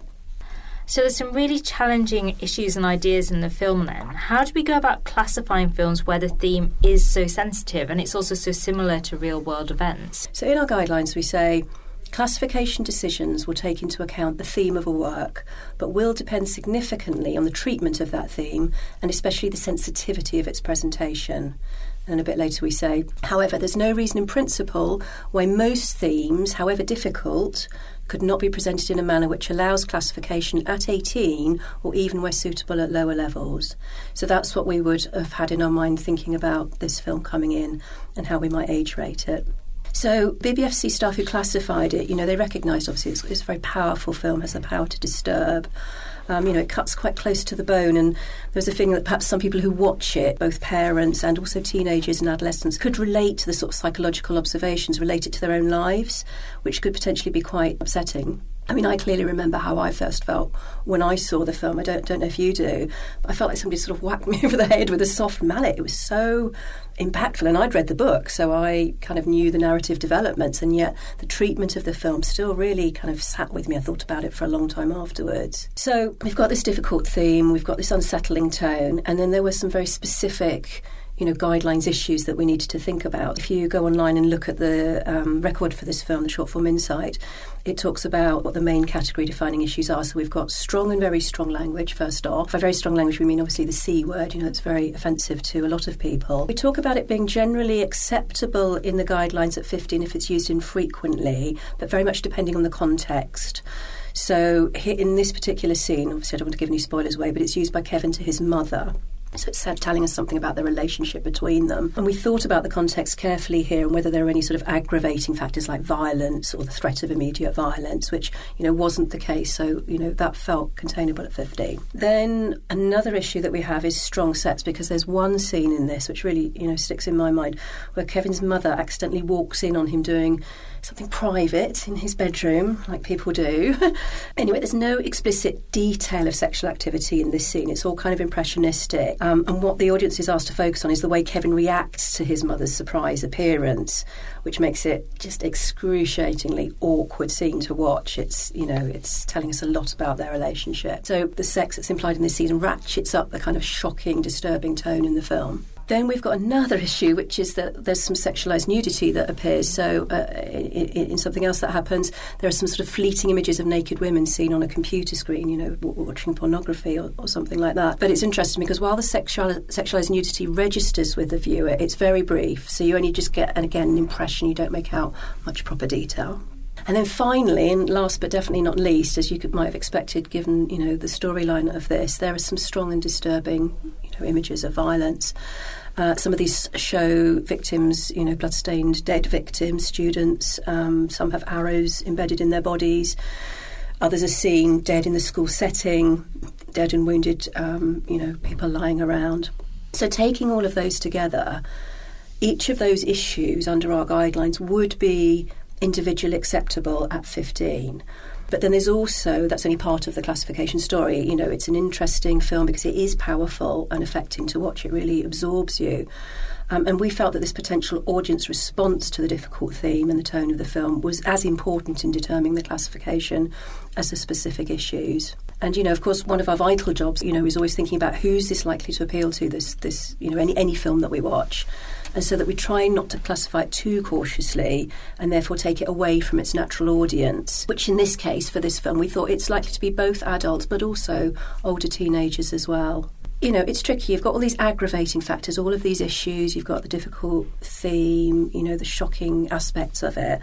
So 0.88 1.02
there's 1.02 1.16
some 1.16 1.34
really 1.34 1.60
challenging 1.60 2.34
issues 2.40 2.74
and 2.74 2.86
ideas 2.86 3.30
in 3.30 3.42
the 3.42 3.50
film 3.50 3.84
then. 3.84 4.06
How 4.06 4.42
do 4.42 4.52
we 4.54 4.62
go 4.62 4.74
about 4.74 5.04
classifying 5.04 5.68
films 5.68 6.06
where 6.06 6.18
the 6.18 6.30
theme 6.30 6.74
is 6.82 7.08
so 7.08 7.26
sensitive 7.26 7.90
and 7.90 8.00
it's 8.00 8.14
also 8.14 8.34
so 8.34 8.52
similar 8.52 8.98
to 9.00 9.18
real 9.18 9.38
world 9.38 9.70
events? 9.70 10.28
So 10.32 10.46
in 10.50 10.56
our 10.56 10.66
guidelines, 10.66 11.14
we 11.14 11.20
say 11.20 11.64
classification 12.10 12.84
decisions 12.84 13.46
will 13.46 13.52
take 13.52 13.82
into 13.82 14.02
account 14.02 14.38
the 14.38 14.44
theme 14.44 14.78
of 14.78 14.86
a 14.86 14.90
work, 14.90 15.44
but 15.76 15.90
will 15.90 16.14
depend 16.14 16.48
significantly 16.48 17.36
on 17.36 17.44
the 17.44 17.50
treatment 17.50 18.00
of 18.00 18.10
that 18.12 18.30
theme 18.30 18.72
and 19.02 19.10
especially 19.10 19.50
the 19.50 19.58
sensitivity 19.58 20.40
of 20.40 20.48
its 20.48 20.58
presentation. 20.58 21.56
And 22.08 22.20
a 22.20 22.24
bit 22.24 22.38
later 22.38 22.64
we 22.64 22.70
say, 22.70 23.04
however, 23.24 23.58
there's 23.58 23.76
no 23.76 23.92
reason 23.92 24.18
in 24.18 24.26
principle 24.26 25.02
why 25.30 25.46
most 25.46 25.96
themes, 25.96 26.54
however 26.54 26.82
difficult, 26.82 27.68
could 28.08 28.22
not 28.22 28.40
be 28.40 28.48
presented 28.48 28.90
in 28.90 28.98
a 28.98 29.02
manner 29.02 29.28
which 29.28 29.50
allows 29.50 29.84
classification 29.84 30.66
at 30.66 30.88
18 30.88 31.60
or 31.82 31.94
even 31.94 32.22
where 32.22 32.32
suitable 32.32 32.80
at 32.80 32.90
lower 32.90 33.14
levels. 33.14 33.76
So 34.14 34.24
that's 34.24 34.56
what 34.56 34.66
we 34.66 34.80
would 34.80 35.04
have 35.12 35.34
had 35.34 35.52
in 35.52 35.62
our 35.62 35.70
mind 35.70 36.00
thinking 36.00 36.34
about 36.34 36.80
this 36.80 36.98
film 36.98 37.22
coming 37.22 37.52
in 37.52 37.82
and 38.16 38.26
how 38.26 38.38
we 38.38 38.48
might 38.48 38.70
age 38.70 38.96
rate 38.96 39.28
it. 39.28 39.46
So 39.92 40.32
BBFC 40.32 40.90
staff 40.90 41.16
who 41.16 41.24
classified 41.24 41.92
it, 41.94 42.08
you 42.08 42.16
know, 42.16 42.26
they 42.26 42.36
recognised 42.36 42.88
obviously 42.88 43.12
it's, 43.12 43.24
it's, 43.24 43.42
a 43.42 43.44
very 43.44 43.58
powerful 43.58 44.12
film, 44.12 44.40
has 44.40 44.52
the 44.52 44.60
power 44.60 44.86
to 44.86 45.00
disturb. 45.00 45.68
Um, 46.28 46.46
you 46.46 46.52
know, 46.52 46.60
it 46.60 46.68
cuts 46.68 46.94
quite 46.94 47.16
close 47.16 47.42
to 47.44 47.56
the 47.56 47.64
bone, 47.64 47.96
and 47.96 48.16
there's 48.52 48.68
a 48.68 48.74
feeling 48.74 48.94
that 48.94 49.04
perhaps 49.04 49.26
some 49.26 49.40
people 49.40 49.60
who 49.60 49.70
watch 49.70 50.16
it, 50.16 50.38
both 50.38 50.60
parents 50.60 51.24
and 51.24 51.38
also 51.38 51.60
teenagers 51.60 52.20
and 52.20 52.28
adolescents, 52.28 52.76
could 52.76 52.98
relate 52.98 53.38
to 53.38 53.46
the 53.46 53.52
sort 53.52 53.70
of 53.70 53.74
psychological 53.74 54.36
observations, 54.36 55.00
relate 55.00 55.26
it 55.26 55.32
to 55.34 55.40
their 55.40 55.52
own 55.52 55.68
lives, 55.68 56.24
which 56.62 56.82
could 56.82 56.92
potentially 56.92 57.32
be 57.32 57.40
quite 57.40 57.78
upsetting. 57.80 58.42
I 58.68 58.74
mean, 58.74 58.84
I 58.84 58.98
clearly 58.98 59.24
remember 59.24 59.56
how 59.56 59.78
I 59.78 59.90
first 59.90 60.24
felt 60.24 60.52
when 60.84 61.00
I 61.00 61.14
saw 61.14 61.44
the 61.44 61.54
film. 61.54 61.78
I 61.78 61.82
don't, 61.82 62.04
don't 62.04 62.20
know 62.20 62.26
if 62.26 62.38
you 62.38 62.52
do, 62.52 62.88
but 63.22 63.30
I 63.30 63.34
felt 63.34 63.48
like 63.48 63.56
somebody 63.56 63.78
sort 63.78 63.96
of 63.96 64.02
whacked 64.02 64.26
me 64.28 64.40
over 64.44 64.56
the 64.56 64.66
head 64.66 64.90
with 64.90 65.00
a 65.00 65.06
soft 65.06 65.42
mallet. 65.42 65.78
It 65.78 65.82
was 65.82 65.98
so 65.98 66.52
impactful, 67.00 67.48
and 67.48 67.56
I'd 67.56 67.74
read 67.74 67.86
the 67.86 67.94
book, 67.94 68.28
so 68.28 68.52
I 68.52 68.94
kind 69.00 69.18
of 69.18 69.26
knew 69.26 69.50
the 69.50 69.58
narrative 69.58 69.98
developments, 69.98 70.60
and 70.60 70.76
yet 70.76 70.94
the 71.18 71.26
treatment 71.26 71.76
of 71.76 71.84
the 71.84 71.94
film 71.94 72.22
still 72.22 72.54
really 72.54 72.92
kind 72.92 73.12
of 73.12 73.22
sat 73.22 73.54
with 73.54 73.68
me. 73.68 73.76
I 73.76 73.80
thought 73.80 74.02
about 74.02 74.24
it 74.24 74.34
for 74.34 74.44
a 74.44 74.48
long 74.48 74.68
time 74.68 74.92
afterwards. 74.92 75.68
So 75.74 76.16
we've 76.22 76.36
got 76.36 76.50
this 76.50 76.62
difficult 76.62 77.06
theme, 77.06 77.52
we've 77.52 77.64
got 77.64 77.78
this 77.78 77.90
unsettling 77.90 78.50
tone, 78.50 79.00
and 79.06 79.18
then 79.18 79.30
there 79.30 79.42
were 79.42 79.52
some 79.52 79.70
very 79.70 79.86
specific 79.86 80.82
you 81.18 81.26
know, 81.26 81.34
guidelines 81.34 81.86
issues 81.86 82.24
that 82.24 82.36
we 82.36 82.46
needed 82.46 82.70
to 82.70 82.78
think 82.78 83.04
about. 83.04 83.38
If 83.38 83.50
you 83.50 83.68
go 83.68 83.86
online 83.86 84.16
and 84.16 84.30
look 84.30 84.48
at 84.48 84.58
the 84.58 85.02
um, 85.06 85.40
record 85.40 85.74
for 85.74 85.84
this 85.84 86.02
film, 86.02 86.22
the 86.22 86.28
short 86.28 86.48
form 86.48 86.66
Insight, 86.66 87.18
it 87.64 87.76
talks 87.76 88.04
about 88.04 88.44
what 88.44 88.54
the 88.54 88.60
main 88.60 88.84
category 88.84 89.26
defining 89.26 89.62
issues 89.62 89.90
are. 89.90 90.04
So 90.04 90.14
we've 90.16 90.30
got 90.30 90.50
strong 90.50 90.92
and 90.92 91.00
very 91.00 91.20
strong 91.20 91.48
language, 91.48 91.92
first 91.92 92.26
off. 92.26 92.52
By 92.52 92.58
very 92.58 92.72
strong 92.72 92.94
language, 92.94 93.18
we 93.18 93.26
mean 93.26 93.40
obviously 93.40 93.64
the 93.64 93.72
C 93.72 94.04
word, 94.04 94.34
you 94.34 94.40
know, 94.40 94.46
it's 94.46 94.60
very 94.60 94.92
offensive 94.92 95.42
to 95.42 95.66
a 95.66 95.68
lot 95.68 95.88
of 95.88 95.98
people. 95.98 96.46
We 96.46 96.54
talk 96.54 96.78
about 96.78 96.96
it 96.96 97.08
being 97.08 97.26
generally 97.26 97.82
acceptable 97.82 98.76
in 98.76 98.96
the 98.96 99.04
guidelines 99.04 99.58
at 99.58 99.66
15 99.66 100.02
if 100.02 100.14
it's 100.14 100.30
used 100.30 100.50
infrequently, 100.50 101.58
but 101.78 101.90
very 101.90 102.04
much 102.04 102.22
depending 102.22 102.54
on 102.54 102.62
the 102.62 102.70
context. 102.70 103.62
So 104.14 104.70
in 104.84 105.16
this 105.16 105.32
particular 105.32 105.74
scene, 105.74 106.10
obviously 106.10 106.36
I 106.36 106.38
don't 106.38 106.46
want 106.46 106.52
to 106.52 106.58
give 106.58 106.70
any 106.70 106.78
spoilers 106.78 107.16
away, 107.16 107.32
but 107.32 107.42
it's 107.42 107.56
used 107.56 107.72
by 107.72 107.82
Kevin 107.82 108.12
to 108.12 108.22
his 108.22 108.40
mother. 108.40 108.94
So 109.36 109.48
it's 109.48 109.62
telling 109.80 110.04
us 110.04 110.12
something 110.12 110.38
about 110.38 110.56
the 110.56 110.64
relationship 110.64 111.22
between 111.22 111.66
them. 111.66 111.92
And 111.96 112.06
we 112.06 112.14
thought 112.14 112.44
about 112.44 112.62
the 112.62 112.68
context 112.68 113.18
carefully 113.18 113.62
here 113.62 113.86
and 113.86 113.94
whether 113.94 114.10
there 114.10 114.26
are 114.26 114.30
any 114.30 114.40
sort 114.40 114.60
of 114.60 114.66
aggravating 114.66 115.34
factors 115.34 115.68
like 115.68 115.82
violence 115.82 116.54
or 116.54 116.64
the 116.64 116.70
threat 116.70 117.02
of 117.02 117.10
immediate 117.10 117.54
violence, 117.54 118.10
which, 118.10 118.32
you 118.56 118.64
know, 118.64 118.72
wasn't 118.72 119.10
the 119.10 119.18
case. 119.18 119.54
So, 119.54 119.82
you 119.86 119.98
know, 119.98 120.10
that 120.14 120.34
felt 120.34 120.74
containable 120.76 121.24
at 121.24 121.32
15. 121.32 121.80
Then 121.92 122.62
another 122.70 123.14
issue 123.14 123.40
that 123.42 123.52
we 123.52 123.60
have 123.60 123.84
is 123.84 124.00
strong 124.00 124.34
sets 124.34 124.62
because 124.62 124.88
there's 124.88 125.06
one 125.06 125.38
scene 125.38 125.72
in 125.72 125.86
this 125.86 126.08
which 126.08 126.24
really, 126.24 126.52
you 126.54 126.66
know, 126.66 126.76
sticks 126.76 127.06
in 127.06 127.16
my 127.16 127.30
mind 127.30 127.58
where 127.94 128.06
Kevin's 128.06 128.42
mother 128.42 128.70
accidentally 128.70 129.22
walks 129.22 129.62
in 129.62 129.76
on 129.76 129.88
him 129.88 130.02
doing 130.02 130.42
something 130.82 131.08
private 131.08 131.88
in 131.88 131.96
his 131.96 132.14
bedroom, 132.14 132.84
like 132.88 133.02
people 133.02 133.32
do. 133.32 133.74
anyway, 134.36 134.58
there's 134.58 134.74
no 134.74 134.98
explicit 134.98 135.70
detail 135.72 136.26
of 136.26 136.34
sexual 136.34 136.70
activity 136.70 137.20
in 137.20 137.30
this 137.30 137.46
scene. 137.46 137.70
It's 137.70 137.84
all 137.84 137.96
kind 137.96 138.14
of 138.14 138.20
impressionistic. 138.20 139.16
Um, 139.22 139.44
and 139.46 139.62
what 139.62 139.78
the 139.78 139.90
audience 139.90 140.18
is 140.20 140.28
asked 140.28 140.46
to 140.48 140.54
focus 140.54 140.84
on 140.84 140.90
is 140.90 141.00
the 141.00 141.08
way 141.08 141.22
Kevin 141.22 141.54
reacts 141.54 142.16
to 142.16 142.24
his 142.24 142.44
mother's 142.44 142.74
surprise 142.74 143.24
appearance, 143.24 144.04
which 144.42 144.60
makes 144.60 144.86
it 144.86 145.06
just 145.18 145.42
excruciatingly 145.42 146.72
awkward 146.80 147.30
scene 147.30 147.60
to 147.60 147.74
watch. 147.74 148.18
It's, 148.18 148.52
you 148.54 148.66
know, 148.66 148.86
it's 148.86 149.24
telling 149.24 149.50
us 149.50 149.62
a 149.62 149.66
lot 149.66 149.92
about 149.92 150.16
their 150.16 150.32
relationship. 150.32 151.06
So 151.06 151.26
the 151.26 151.44
sex 151.44 151.76
that's 151.76 151.90
implied 151.90 152.16
in 152.16 152.22
this 152.22 152.36
scene 152.36 152.58
ratchets 152.58 153.14
up 153.14 153.30
the 153.30 153.40
kind 153.40 153.56
of 153.56 153.64
shocking, 153.64 154.22
disturbing 154.22 154.76
tone 154.76 155.04
in 155.04 155.14
the 155.14 155.22
film. 155.22 155.66
Then 155.88 156.06
we've 156.06 156.20
got 156.20 156.34
another 156.36 156.76
issue, 156.76 157.16
which 157.16 157.38
is 157.38 157.54
that 157.54 157.86
there's 157.86 158.02
some 158.02 158.14
sexualized 158.14 158.68
nudity 158.68 159.10
that 159.12 159.30
appears. 159.30 159.68
So, 159.68 160.06
uh, 160.10 160.26
in, 160.50 161.10
in, 161.12 161.18
something 161.18 161.46
else 161.46 161.60
that 161.60 161.70
happens, 161.70 162.12
there 162.40 162.48
are 162.48 162.52
some 162.52 162.68
sort 162.68 162.80
of 162.80 162.90
fleeting 162.90 163.30
images 163.30 163.58
of 163.58 163.64
naked 163.64 163.98
women 163.98 164.26
seen 164.26 164.52
on 164.52 164.62
a 164.62 164.68
computer 164.68 165.16
screen, 165.16 165.48
you 165.48 165.56
know, 165.56 165.76
watching 165.80 166.34
pornography 166.34 166.98
or, 166.98 167.10
or 167.18 167.26
something 167.26 167.58
like 167.58 167.74
that. 167.76 167.98
But 167.98 168.10
it's 168.10 168.22
interesting 168.22 168.60
because 168.60 168.80
while 168.80 168.96
the 168.96 169.02
sexual, 169.02 169.54
sexualized 169.62 170.10
nudity 170.10 170.46
registers 170.46 171.16
with 171.16 171.30
the 171.30 171.38
viewer, 171.38 171.76
it's 171.80 171.94
very 171.94 172.20
brief. 172.20 172.68
So, 172.68 172.84
you 172.84 172.94
only 172.94 173.10
just 173.10 173.32
get, 173.32 173.56
and 173.56 173.64
again, 173.64 173.88
an 173.88 173.96
impression, 173.96 174.46
you 174.46 174.54
don't 174.54 174.72
make 174.72 174.92
out 174.92 175.14
much 175.46 175.64
proper 175.64 175.86
detail. 175.86 176.42
And 176.88 176.96
then 176.96 177.04
finally, 177.04 177.70
and 177.70 177.88
last 177.90 178.18
but 178.18 178.30
definitely 178.30 178.62
not 178.62 178.80
least, 178.80 179.18
as 179.18 179.30
you 179.30 179.38
could, 179.38 179.54
might 179.54 179.66
have 179.66 179.74
expected, 179.74 180.30
given 180.30 180.70
you 180.70 180.78
know 180.78 180.96
the 180.96 181.06
storyline 181.06 181.72
of 181.74 181.88
this, 181.88 182.16
there 182.16 182.34
are 182.34 182.38
some 182.38 182.56
strong 182.56 182.94
and 182.94 183.02
disturbing 183.02 183.76
you 184.02 184.10
know, 184.18 184.24
images 184.24 184.64
of 184.64 184.72
violence. 184.72 185.34
Uh, 185.98 186.14
some 186.14 186.32
of 186.32 186.38
these 186.38 186.70
show 186.76 187.40
victims, 187.40 188.10
you 188.12 188.24
know, 188.24 188.34
bloodstained 188.34 189.04
dead 189.04 189.26
victims, 189.26 189.86
students. 189.86 190.58
Um, 190.66 191.10
some 191.10 191.30
have 191.32 191.44
arrows 191.46 192.00
embedded 192.02 192.40
in 192.40 192.48
their 192.48 192.62
bodies. 192.62 193.16
Others 194.00 194.22
are 194.22 194.28
seen 194.28 194.80
dead 194.80 195.06
in 195.06 195.12
the 195.12 195.20
school 195.20 195.46
setting, 195.46 196.24
dead 196.72 196.94
and 196.94 197.06
wounded, 197.06 197.48
um, 197.54 198.02
you 198.08 198.16
know, 198.16 198.34
people 198.42 198.68
lying 198.68 199.02
around. 199.02 199.50
So 199.92 200.08
taking 200.08 200.50
all 200.50 200.64
of 200.64 200.74
those 200.74 200.98
together, 200.98 201.62
each 202.40 202.70
of 202.70 202.78
those 202.78 203.04
issues 203.04 203.68
under 203.68 203.92
our 203.92 204.06
guidelines 204.06 204.58
would 204.58 204.98
be 204.98 205.50
individually 205.80 206.36
acceptable 206.36 207.06
at 207.10 207.26
15. 207.26 208.02
But 208.50 208.62
then 208.62 208.70
there's 208.70 208.88
also, 208.88 209.46
that's 209.46 209.66
only 209.66 209.76
part 209.76 210.06
of 210.06 210.14
the 210.14 210.22
classification 210.22 210.80
story, 210.80 211.20
you 211.20 211.36
know, 211.36 211.50
it's 211.50 211.68
an 211.68 211.74
interesting 211.74 212.40
film 212.40 212.66
because 212.66 212.86
it 212.86 212.94
is 212.94 213.14
powerful 213.16 213.86
and 213.90 214.02
affecting 214.02 214.46
to 214.46 214.60
watch. 214.60 214.86
It 214.86 214.92
really 214.92 215.22
absorbs 215.22 215.80
you. 215.80 216.08
Um, 216.70 216.86
and 216.86 217.00
we 217.00 217.10
felt 217.10 217.32
that 217.32 217.40
this 217.40 217.52
potential 217.52 218.02
audience 218.06 218.48
response 218.48 219.10
to 219.10 219.22
the 219.22 219.28
difficult 219.28 219.74
theme 219.74 220.10
and 220.10 220.18
the 220.18 220.24
tone 220.24 220.50
of 220.50 220.58
the 220.58 220.64
film 220.64 221.00
was 221.00 221.20
as 221.22 221.44
important 221.44 222.04
in 222.04 222.10
determining 222.10 222.54
the 222.54 222.62
classification 222.62 223.52
as 223.96 224.10
the 224.10 224.16
specific 224.16 224.70
issues. 224.70 225.34
And 225.60 225.76
you 225.76 225.82
know, 225.82 225.92
of 225.92 226.02
course, 226.02 226.24
one 226.24 226.40
of 226.40 226.48
our 226.48 226.56
vital 226.56 226.92
jobs, 226.92 227.22
you 227.22 227.32
know, 227.32 227.44
is 227.44 227.56
always 227.56 227.74
thinking 227.74 227.96
about 227.96 228.14
who's 228.14 228.48
this 228.48 228.64
likely 228.64 228.94
to 228.94 229.02
appeal 229.02 229.32
to. 229.32 229.48
This, 229.48 229.74
this, 229.76 230.14
you 230.20 230.30
know, 230.30 230.36
any 230.36 230.56
any 230.56 230.74
film 230.74 231.00
that 231.00 231.10
we 231.10 231.20
watch 231.20 231.66
and 232.18 232.24
so 232.24 232.34
that 232.34 232.48
we 232.48 232.54
try 232.54 232.88
not 232.88 233.08
to 233.08 233.18
classify 233.18 233.62
it 233.62 233.70
too 233.70 234.02
cautiously 234.02 234.90
and 235.20 235.30
therefore 235.30 235.56
take 235.56 235.80
it 235.80 235.86
away 235.86 236.18
from 236.18 236.40
its 236.40 236.52
natural 236.52 237.00
audience, 237.00 237.64
which 237.68 237.88
in 237.88 237.96
this 237.96 238.16
case, 238.16 238.50
for 238.50 238.58
this 238.58 238.80
film, 238.80 238.98
we 238.98 239.08
thought 239.08 239.30
it's 239.30 239.48
likely 239.48 239.70
to 239.70 239.78
be 239.78 239.88
both 239.88 240.24
adults 240.24 240.66
but 240.66 240.82
also 240.82 241.32
older 241.62 241.86
teenagers 241.86 242.52
as 242.52 242.66
well 242.66 243.12
you 243.40 243.52
know, 243.52 243.60
it's 243.68 243.82
tricky. 243.82 244.12
You've 244.12 244.22
got 244.22 244.34
all 244.34 244.40
these 244.40 244.58
aggravating 244.58 245.20
factors, 245.20 245.58
all 245.58 245.72
of 245.72 245.84
these 245.84 246.00
issues. 246.00 246.56
You've 246.56 246.64
got 246.64 246.82
the 246.82 246.88
difficult 246.88 247.46
theme, 247.60 248.50
you 248.52 248.64
know, 248.64 248.76
the 248.76 248.84
shocking 248.84 249.48
aspects 249.52 250.02
of 250.02 250.16
it. 250.16 250.40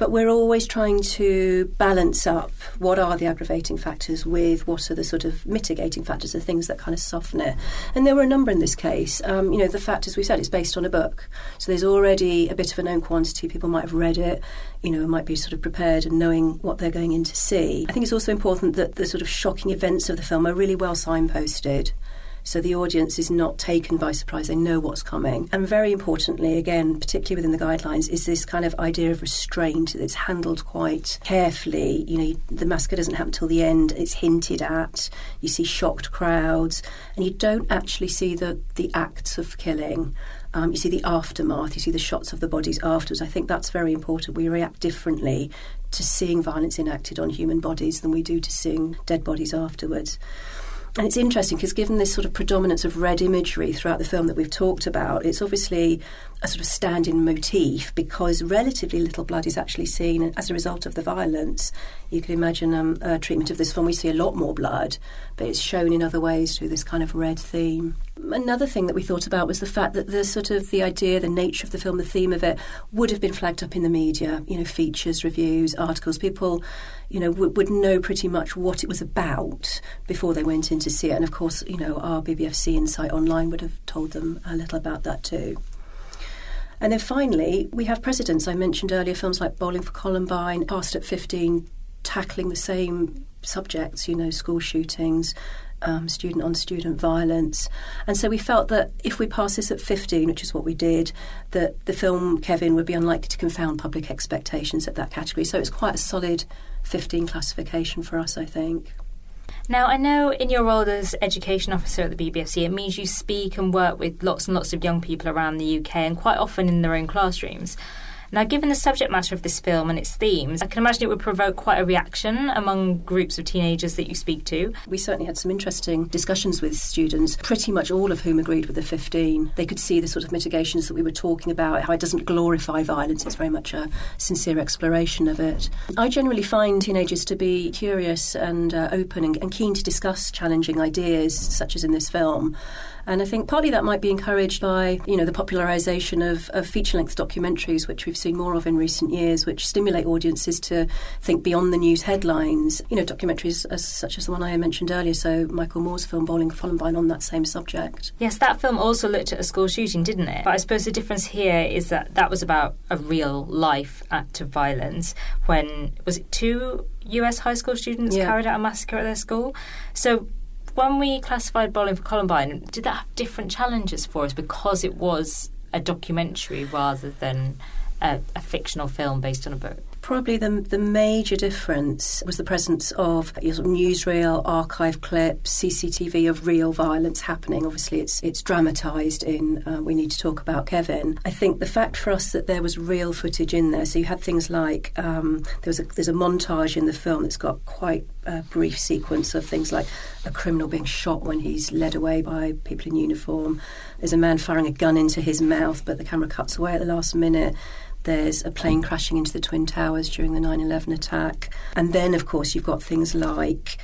But 0.00 0.12
we're 0.12 0.30
always 0.30 0.66
trying 0.66 1.02
to 1.02 1.66
balance 1.76 2.26
up 2.26 2.52
what 2.78 2.98
are 2.98 3.18
the 3.18 3.26
aggravating 3.26 3.76
factors 3.76 4.24
with 4.24 4.66
what 4.66 4.90
are 4.90 4.94
the 4.94 5.04
sort 5.04 5.26
of 5.26 5.44
mitigating 5.44 6.04
factors, 6.04 6.32
the 6.32 6.40
things 6.40 6.68
that 6.68 6.78
kind 6.78 6.94
of 6.94 7.00
soften 7.00 7.42
it. 7.42 7.54
And 7.94 8.06
there 8.06 8.16
were 8.16 8.22
a 8.22 8.26
number 8.26 8.50
in 8.50 8.60
this 8.60 8.74
case. 8.74 9.20
Um, 9.26 9.52
you 9.52 9.58
know, 9.58 9.68
the 9.68 9.78
fact, 9.78 10.06
as 10.06 10.16
we 10.16 10.22
said, 10.22 10.38
it's 10.38 10.48
based 10.48 10.78
on 10.78 10.86
a 10.86 10.88
book. 10.88 11.28
So 11.58 11.70
there's 11.70 11.84
already 11.84 12.48
a 12.48 12.54
bit 12.54 12.72
of 12.72 12.78
a 12.78 12.82
known 12.82 13.02
quantity. 13.02 13.46
People 13.46 13.68
might 13.68 13.82
have 13.82 13.92
read 13.92 14.16
it, 14.16 14.42
you 14.80 14.90
know, 14.90 15.06
might 15.06 15.26
be 15.26 15.36
sort 15.36 15.52
of 15.52 15.60
prepared 15.60 16.06
and 16.06 16.18
knowing 16.18 16.52
what 16.62 16.78
they're 16.78 16.90
going 16.90 17.12
in 17.12 17.22
to 17.24 17.36
see. 17.36 17.84
I 17.86 17.92
think 17.92 18.02
it's 18.02 18.12
also 18.14 18.32
important 18.32 18.76
that 18.76 18.94
the 18.94 19.04
sort 19.04 19.20
of 19.20 19.28
shocking 19.28 19.70
events 19.70 20.08
of 20.08 20.16
the 20.16 20.22
film 20.22 20.46
are 20.46 20.54
really 20.54 20.76
well 20.76 20.94
signposted 20.94 21.92
So 22.42 22.60
the 22.60 22.74
audience 22.74 23.18
is 23.18 23.30
not 23.30 23.58
taken 23.58 23.96
by 23.96 24.12
surprise, 24.12 24.48
they 24.48 24.56
know 24.56 24.80
what's 24.80 25.02
coming. 25.02 25.48
And 25.52 25.66
very 25.66 25.92
importantly, 25.92 26.58
again, 26.58 26.98
particularly 26.98 27.36
within 27.36 27.58
the 27.58 27.64
guidelines, 27.64 28.08
is 28.08 28.26
this 28.26 28.44
kind 28.44 28.64
of 28.64 28.74
idea 28.78 29.10
of 29.10 29.22
restraint 29.22 29.94
that's 29.98 30.14
handled 30.14 30.64
quite 30.64 31.18
carefully. 31.22 32.04
You 32.08 32.18
know, 32.18 32.40
the 32.50 32.66
massacre 32.66 32.96
doesn't 32.96 33.14
happen 33.14 33.32
till 33.32 33.48
the 33.48 33.62
end, 33.62 33.92
it's 33.92 34.14
hinted 34.14 34.62
at, 34.62 35.10
you 35.40 35.48
see 35.48 35.64
shocked 35.64 36.10
crowds, 36.12 36.82
and 37.16 37.24
you 37.24 37.30
don't 37.30 37.70
actually 37.70 38.08
see 38.08 38.34
the, 38.34 38.60
the 38.76 38.90
acts 38.94 39.38
of 39.38 39.58
killing. 39.58 40.14
Um, 40.52 40.72
you 40.72 40.78
see 40.78 40.88
the 40.88 41.04
aftermath, 41.04 41.76
you 41.76 41.80
see 41.80 41.92
the 41.92 41.98
shots 41.98 42.32
of 42.32 42.40
the 42.40 42.48
bodies 42.48 42.80
afterwards. 42.82 43.22
I 43.22 43.26
think 43.26 43.46
that's 43.46 43.70
very 43.70 43.92
important. 43.92 44.36
We 44.36 44.48
react 44.48 44.80
differently 44.80 45.50
to 45.92 46.02
seeing 46.02 46.42
violence 46.42 46.78
enacted 46.78 47.18
on 47.18 47.30
human 47.30 47.60
bodies 47.60 48.00
than 48.00 48.10
we 48.10 48.22
do 48.22 48.40
to 48.40 48.50
seeing 48.50 48.96
dead 49.06 49.22
bodies 49.22 49.54
afterwards. 49.54 50.18
And 50.96 51.06
it's 51.06 51.16
interesting 51.16 51.56
because, 51.56 51.72
given 51.72 51.98
this 51.98 52.12
sort 52.12 52.24
of 52.24 52.32
predominance 52.32 52.84
of 52.84 52.96
red 52.96 53.22
imagery 53.22 53.72
throughout 53.72 54.00
the 54.00 54.04
film 54.04 54.26
that 54.26 54.36
we've 54.36 54.50
talked 54.50 54.88
about, 54.88 55.24
it's 55.24 55.40
obviously 55.40 56.00
a 56.42 56.48
sort 56.48 56.60
of 56.60 56.66
stand 56.66 57.06
in 57.06 57.24
motif 57.24 57.94
because 57.94 58.42
relatively 58.42 58.98
little 58.98 59.24
blood 59.24 59.46
is 59.46 59.56
actually 59.56 59.86
seen 59.86 60.34
as 60.36 60.50
a 60.50 60.54
result 60.54 60.86
of 60.86 60.96
the 60.96 61.02
violence. 61.02 61.70
You 62.10 62.20
can 62.20 62.34
imagine 62.34 62.74
um, 62.74 62.98
a 63.02 63.20
treatment 63.20 63.50
of 63.50 63.58
this 63.58 63.72
film, 63.72 63.86
we 63.86 63.92
see 63.92 64.08
a 64.08 64.14
lot 64.14 64.34
more 64.34 64.52
blood, 64.52 64.98
but 65.36 65.46
it's 65.46 65.60
shown 65.60 65.92
in 65.92 66.02
other 66.02 66.20
ways 66.20 66.58
through 66.58 66.68
this 66.70 66.82
kind 66.82 67.04
of 67.04 67.14
red 67.14 67.38
theme. 67.38 67.94
Another 68.32 68.66
thing 68.66 68.86
that 68.86 68.94
we 68.94 69.02
thought 69.02 69.26
about 69.26 69.46
was 69.46 69.60
the 69.60 69.66
fact 69.66 69.94
that 69.94 70.08
the 70.08 70.24
sort 70.24 70.50
of 70.50 70.70
the 70.70 70.82
idea, 70.82 71.20
the 71.20 71.28
nature 71.28 71.66
of 71.66 71.70
the 71.70 71.78
film, 71.78 71.98
the 71.98 72.04
theme 72.04 72.32
of 72.32 72.42
it 72.42 72.58
would 72.92 73.10
have 73.10 73.20
been 73.20 73.32
flagged 73.32 73.62
up 73.62 73.76
in 73.76 73.82
the 73.82 73.88
media, 73.88 74.42
you 74.46 74.58
know, 74.58 74.64
features, 74.64 75.24
reviews, 75.24 75.74
articles. 75.74 76.18
People, 76.18 76.62
you 77.08 77.20
know, 77.20 77.30
would, 77.30 77.56
would 77.56 77.70
know 77.70 78.00
pretty 78.00 78.28
much 78.28 78.56
what 78.56 78.82
it 78.82 78.88
was 78.88 79.00
about 79.00 79.80
before 80.06 80.34
they 80.34 80.42
went 80.42 80.70
in 80.70 80.78
to 80.80 80.90
see 80.90 81.10
it. 81.10 81.14
And 81.14 81.24
of 81.24 81.30
course, 81.30 81.62
you 81.66 81.76
know, 81.76 81.96
our 81.96 82.22
BBFC 82.22 82.74
Insight 82.74 83.12
Online 83.12 83.50
would 83.50 83.60
have 83.60 83.84
told 83.86 84.12
them 84.12 84.40
a 84.46 84.56
little 84.56 84.78
about 84.78 85.04
that 85.04 85.22
too. 85.22 85.56
And 86.80 86.92
then 86.92 86.98
finally, 86.98 87.68
we 87.72 87.84
have 87.84 88.00
precedents. 88.00 88.48
I 88.48 88.54
mentioned 88.54 88.90
earlier 88.90 89.14
films 89.14 89.40
like 89.40 89.58
Bowling 89.58 89.82
for 89.82 89.92
Columbine, 89.92 90.66
Cast 90.66 90.96
at 90.96 91.04
15, 91.04 91.68
tackling 92.02 92.48
the 92.48 92.56
same 92.56 93.26
subjects, 93.42 94.08
you 94.08 94.14
know, 94.14 94.30
school 94.30 94.58
shootings, 94.60 95.34
um, 95.82 96.08
student 96.08 96.42
on 96.42 96.54
student 96.54 97.00
violence. 97.00 97.68
And 98.06 98.16
so 98.16 98.28
we 98.28 98.38
felt 98.38 98.68
that 98.68 98.92
if 99.04 99.18
we 99.18 99.26
pass 99.26 99.56
this 99.56 99.70
at 99.70 99.80
15, 99.80 100.26
which 100.26 100.42
is 100.42 100.54
what 100.54 100.64
we 100.64 100.74
did, 100.74 101.12
that 101.52 101.84
the 101.86 101.92
film 101.92 102.40
Kevin 102.40 102.74
would 102.74 102.86
be 102.86 102.94
unlikely 102.94 103.28
to 103.28 103.38
confound 103.38 103.78
public 103.78 104.10
expectations 104.10 104.86
at 104.86 104.94
that 104.96 105.10
category. 105.10 105.44
So 105.44 105.58
it's 105.58 105.70
quite 105.70 105.94
a 105.94 105.98
solid 105.98 106.44
15 106.82 107.26
classification 107.26 108.02
for 108.02 108.18
us, 108.18 108.36
I 108.36 108.44
think. 108.44 108.92
Now, 109.68 109.86
I 109.86 109.96
know 109.96 110.32
in 110.32 110.50
your 110.50 110.64
role 110.64 110.80
as 110.80 111.14
education 111.22 111.72
officer 111.72 112.02
at 112.02 112.16
the 112.16 112.30
BBFC, 112.30 112.64
it 112.64 112.70
means 112.70 112.98
you 112.98 113.06
speak 113.06 113.56
and 113.56 113.72
work 113.72 113.98
with 113.98 114.22
lots 114.22 114.48
and 114.48 114.54
lots 114.54 114.72
of 114.72 114.82
young 114.82 115.00
people 115.00 115.28
around 115.28 115.58
the 115.58 115.78
UK 115.78 115.96
and 115.96 116.16
quite 116.16 116.38
often 116.38 116.68
in 116.68 116.82
their 116.82 116.94
own 116.94 117.06
classrooms. 117.06 117.76
Now, 118.32 118.44
given 118.44 118.68
the 118.68 118.76
subject 118.76 119.10
matter 119.10 119.34
of 119.34 119.42
this 119.42 119.58
film 119.58 119.90
and 119.90 119.98
its 119.98 120.14
themes, 120.14 120.62
I 120.62 120.66
can 120.66 120.78
imagine 120.78 121.02
it 121.02 121.08
would 121.08 121.18
provoke 121.18 121.56
quite 121.56 121.80
a 121.80 121.84
reaction 121.84 122.50
among 122.50 122.98
groups 122.98 123.38
of 123.40 123.44
teenagers 123.44 123.96
that 123.96 124.08
you 124.08 124.14
speak 124.14 124.44
to. 124.46 124.72
We 124.86 124.98
certainly 124.98 125.26
had 125.26 125.36
some 125.36 125.50
interesting 125.50 126.04
discussions 126.04 126.62
with 126.62 126.76
students, 126.76 127.36
pretty 127.42 127.72
much 127.72 127.90
all 127.90 128.12
of 128.12 128.20
whom 128.20 128.38
agreed 128.38 128.66
with 128.66 128.76
the 128.76 128.82
15. 128.82 129.52
They 129.56 129.66
could 129.66 129.80
see 129.80 129.98
the 129.98 130.06
sort 130.06 130.24
of 130.24 130.30
mitigations 130.30 130.86
that 130.86 130.94
we 130.94 131.02
were 131.02 131.10
talking 131.10 131.50
about, 131.50 131.82
how 131.82 131.92
it 131.92 132.00
doesn't 132.00 132.24
glorify 132.24 132.84
violence, 132.84 133.26
it's 133.26 133.34
very 133.34 133.50
much 133.50 133.74
a 133.74 133.88
sincere 134.16 134.60
exploration 134.60 135.26
of 135.26 135.40
it. 135.40 135.68
I 135.98 136.08
generally 136.08 136.42
find 136.42 136.80
teenagers 136.80 137.24
to 137.26 137.36
be 137.36 137.72
curious 137.72 138.36
and 138.36 138.72
uh, 138.72 138.90
open 138.92 139.24
and, 139.24 139.38
and 139.38 139.50
keen 139.50 139.74
to 139.74 139.82
discuss 139.82 140.30
challenging 140.30 140.80
ideas, 140.80 141.36
such 141.36 141.74
as 141.74 141.82
in 141.82 141.90
this 141.90 142.08
film. 142.08 142.56
And 143.06 143.22
I 143.22 143.24
think 143.24 143.48
partly 143.48 143.70
that 143.70 143.84
might 143.84 144.00
be 144.00 144.10
encouraged 144.10 144.60
by, 144.60 145.00
you 145.06 145.16
know, 145.16 145.24
the 145.24 145.32
popularisation 145.32 146.22
of, 146.22 146.48
of 146.50 146.66
feature-length 146.66 147.16
documentaries, 147.16 147.88
which 147.88 148.06
we've 148.06 148.16
seen 148.16 148.36
more 148.36 148.54
of 148.54 148.66
in 148.66 148.76
recent 148.76 149.12
years, 149.12 149.46
which 149.46 149.66
stimulate 149.66 150.06
audiences 150.06 150.60
to 150.60 150.86
think 151.20 151.42
beyond 151.42 151.72
the 151.72 151.76
news 151.78 152.02
headlines. 152.02 152.82
You 152.90 152.96
know, 152.96 153.04
documentaries 153.04 153.66
as, 153.70 153.84
such 153.86 154.18
as 154.18 154.26
the 154.26 154.32
one 154.32 154.42
I 154.42 154.56
mentioned 154.56 154.90
earlier, 154.90 155.14
so 155.14 155.46
Michael 155.50 155.80
Moore's 155.80 156.04
film 156.04 156.24
Bowling 156.24 156.50
Columbine 156.50 156.96
on 156.96 157.08
that 157.08 157.22
same 157.22 157.44
subject. 157.44 158.12
Yes, 158.18 158.38
that 158.38 158.60
film 158.60 158.78
also 158.78 159.08
looked 159.08 159.32
at 159.32 159.40
a 159.40 159.44
school 159.44 159.68
shooting, 159.68 160.02
didn't 160.02 160.28
it? 160.28 160.44
But 160.44 160.54
I 160.54 160.56
suppose 160.58 160.84
the 160.84 160.92
difference 160.92 161.24
here 161.26 161.60
is 161.62 161.88
that 161.88 162.14
that 162.14 162.30
was 162.30 162.42
about 162.42 162.76
a 162.90 162.96
real 162.96 163.44
life 163.46 164.02
act 164.10 164.40
of 164.40 164.48
violence 164.48 165.14
when, 165.46 165.92
was 166.04 166.18
it 166.18 166.30
two 166.30 166.84
US 167.06 167.38
high 167.38 167.54
school 167.54 167.76
students 167.76 168.14
Yeah. 168.14 168.26
carried 168.26 168.46
out 168.46 168.56
a 168.56 168.62
massacre 168.62 168.98
at 168.98 169.04
their 169.04 169.16
school? 169.16 169.54
So 169.94 170.26
when 170.74 170.98
we 170.98 171.20
classified 171.20 171.72
Bowling 171.72 171.96
for 171.96 172.02
Columbine, 172.02 172.64
did 172.70 172.84
that 172.84 172.96
have 172.96 173.14
different 173.14 173.50
challenges 173.50 174.06
for 174.06 174.24
us 174.24 174.32
because 174.32 174.84
it 174.84 174.94
was 174.94 175.50
a 175.72 175.80
documentary 175.80 176.64
rather 176.64 177.10
than 177.10 177.56
a, 178.00 178.20
a 178.34 178.40
fictional 178.40 178.88
film 178.88 179.20
based 179.20 179.46
on 179.46 179.52
a 179.52 179.56
book? 179.56 179.82
Probably 180.00 180.38
the, 180.38 180.64
the 180.66 180.78
major 180.78 181.36
difference 181.36 182.22
was 182.24 182.36
the 182.36 182.44
presence 182.44 182.90
of 182.92 183.32
you 183.42 183.52
know, 183.52 183.60
newsreel, 183.60 184.42
archive 184.44 185.00
clips, 185.02 185.62
CCTV 185.62 186.28
of 186.28 186.46
real 186.46 186.72
violence 186.72 187.20
happening. 187.20 187.66
Obviously, 187.66 188.00
it's 188.00 188.22
it's 188.22 188.42
dramatised 188.42 189.22
in 189.22 189.62
uh, 189.66 189.82
We 189.82 189.94
Need 189.94 190.10
to 190.12 190.18
Talk 190.18 190.40
About 190.40 190.66
Kevin. 190.66 191.18
I 191.24 191.30
think 191.30 191.60
the 191.60 191.66
fact 191.66 191.96
for 191.96 192.12
us 192.12 192.32
that 192.32 192.46
there 192.46 192.62
was 192.62 192.78
real 192.78 193.12
footage 193.12 193.52
in 193.52 193.72
there, 193.72 193.84
so 193.84 193.98
you 193.98 194.06
had 194.06 194.20
things 194.20 194.48
like 194.48 194.92
um, 194.96 195.40
there 195.62 195.70
was 195.70 195.80
a, 195.80 195.84
there's 195.84 196.08
a 196.08 196.12
montage 196.12 196.76
in 196.76 196.86
the 196.86 196.92
film 196.92 197.22
that's 197.22 197.36
got 197.36 197.64
quite 197.66 198.06
a 198.24 198.42
brief 198.42 198.78
sequence 198.78 199.34
of 199.34 199.44
things 199.44 199.72
like 199.72 199.86
a 200.24 200.30
criminal 200.30 200.68
being 200.68 200.84
shot 200.84 201.22
when 201.22 201.40
he's 201.40 201.72
led 201.72 201.94
away 201.94 202.22
by 202.22 202.54
people 202.64 202.88
in 202.88 202.96
uniform. 202.96 203.60
There's 203.98 204.12
a 204.12 204.18
man 204.18 204.38
firing 204.38 204.66
a 204.66 204.70
gun 204.70 204.96
into 204.96 205.20
his 205.20 205.40
mouth, 205.40 205.84
but 205.84 205.98
the 205.98 206.04
camera 206.04 206.28
cuts 206.28 206.58
away 206.58 206.72
at 206.72 206.80
the 206.80 206.86
last 206.86 207.14
minute. 207.14 207.54
There's 208.04 208.44
a 208.44 208.50
plane 208.50 208.82
crashing 208.82 209.16
into 209.16 209.32
the 209.32 209.40
Twin 209.40 209.66
Towers 209.66 210.08
during 210.08 210.32
the 210.32 210.40
9 210.40 210.60
11 210.60 210.92
attack. 210.92 211.54
And 211.76 211.92
then, 211.92 212.14
of 212.14 212.26
course, 212.26 212.54
you've 212.54 212.64
got 212.64 212.82
things 212.82 213.14
like 213.14 213.78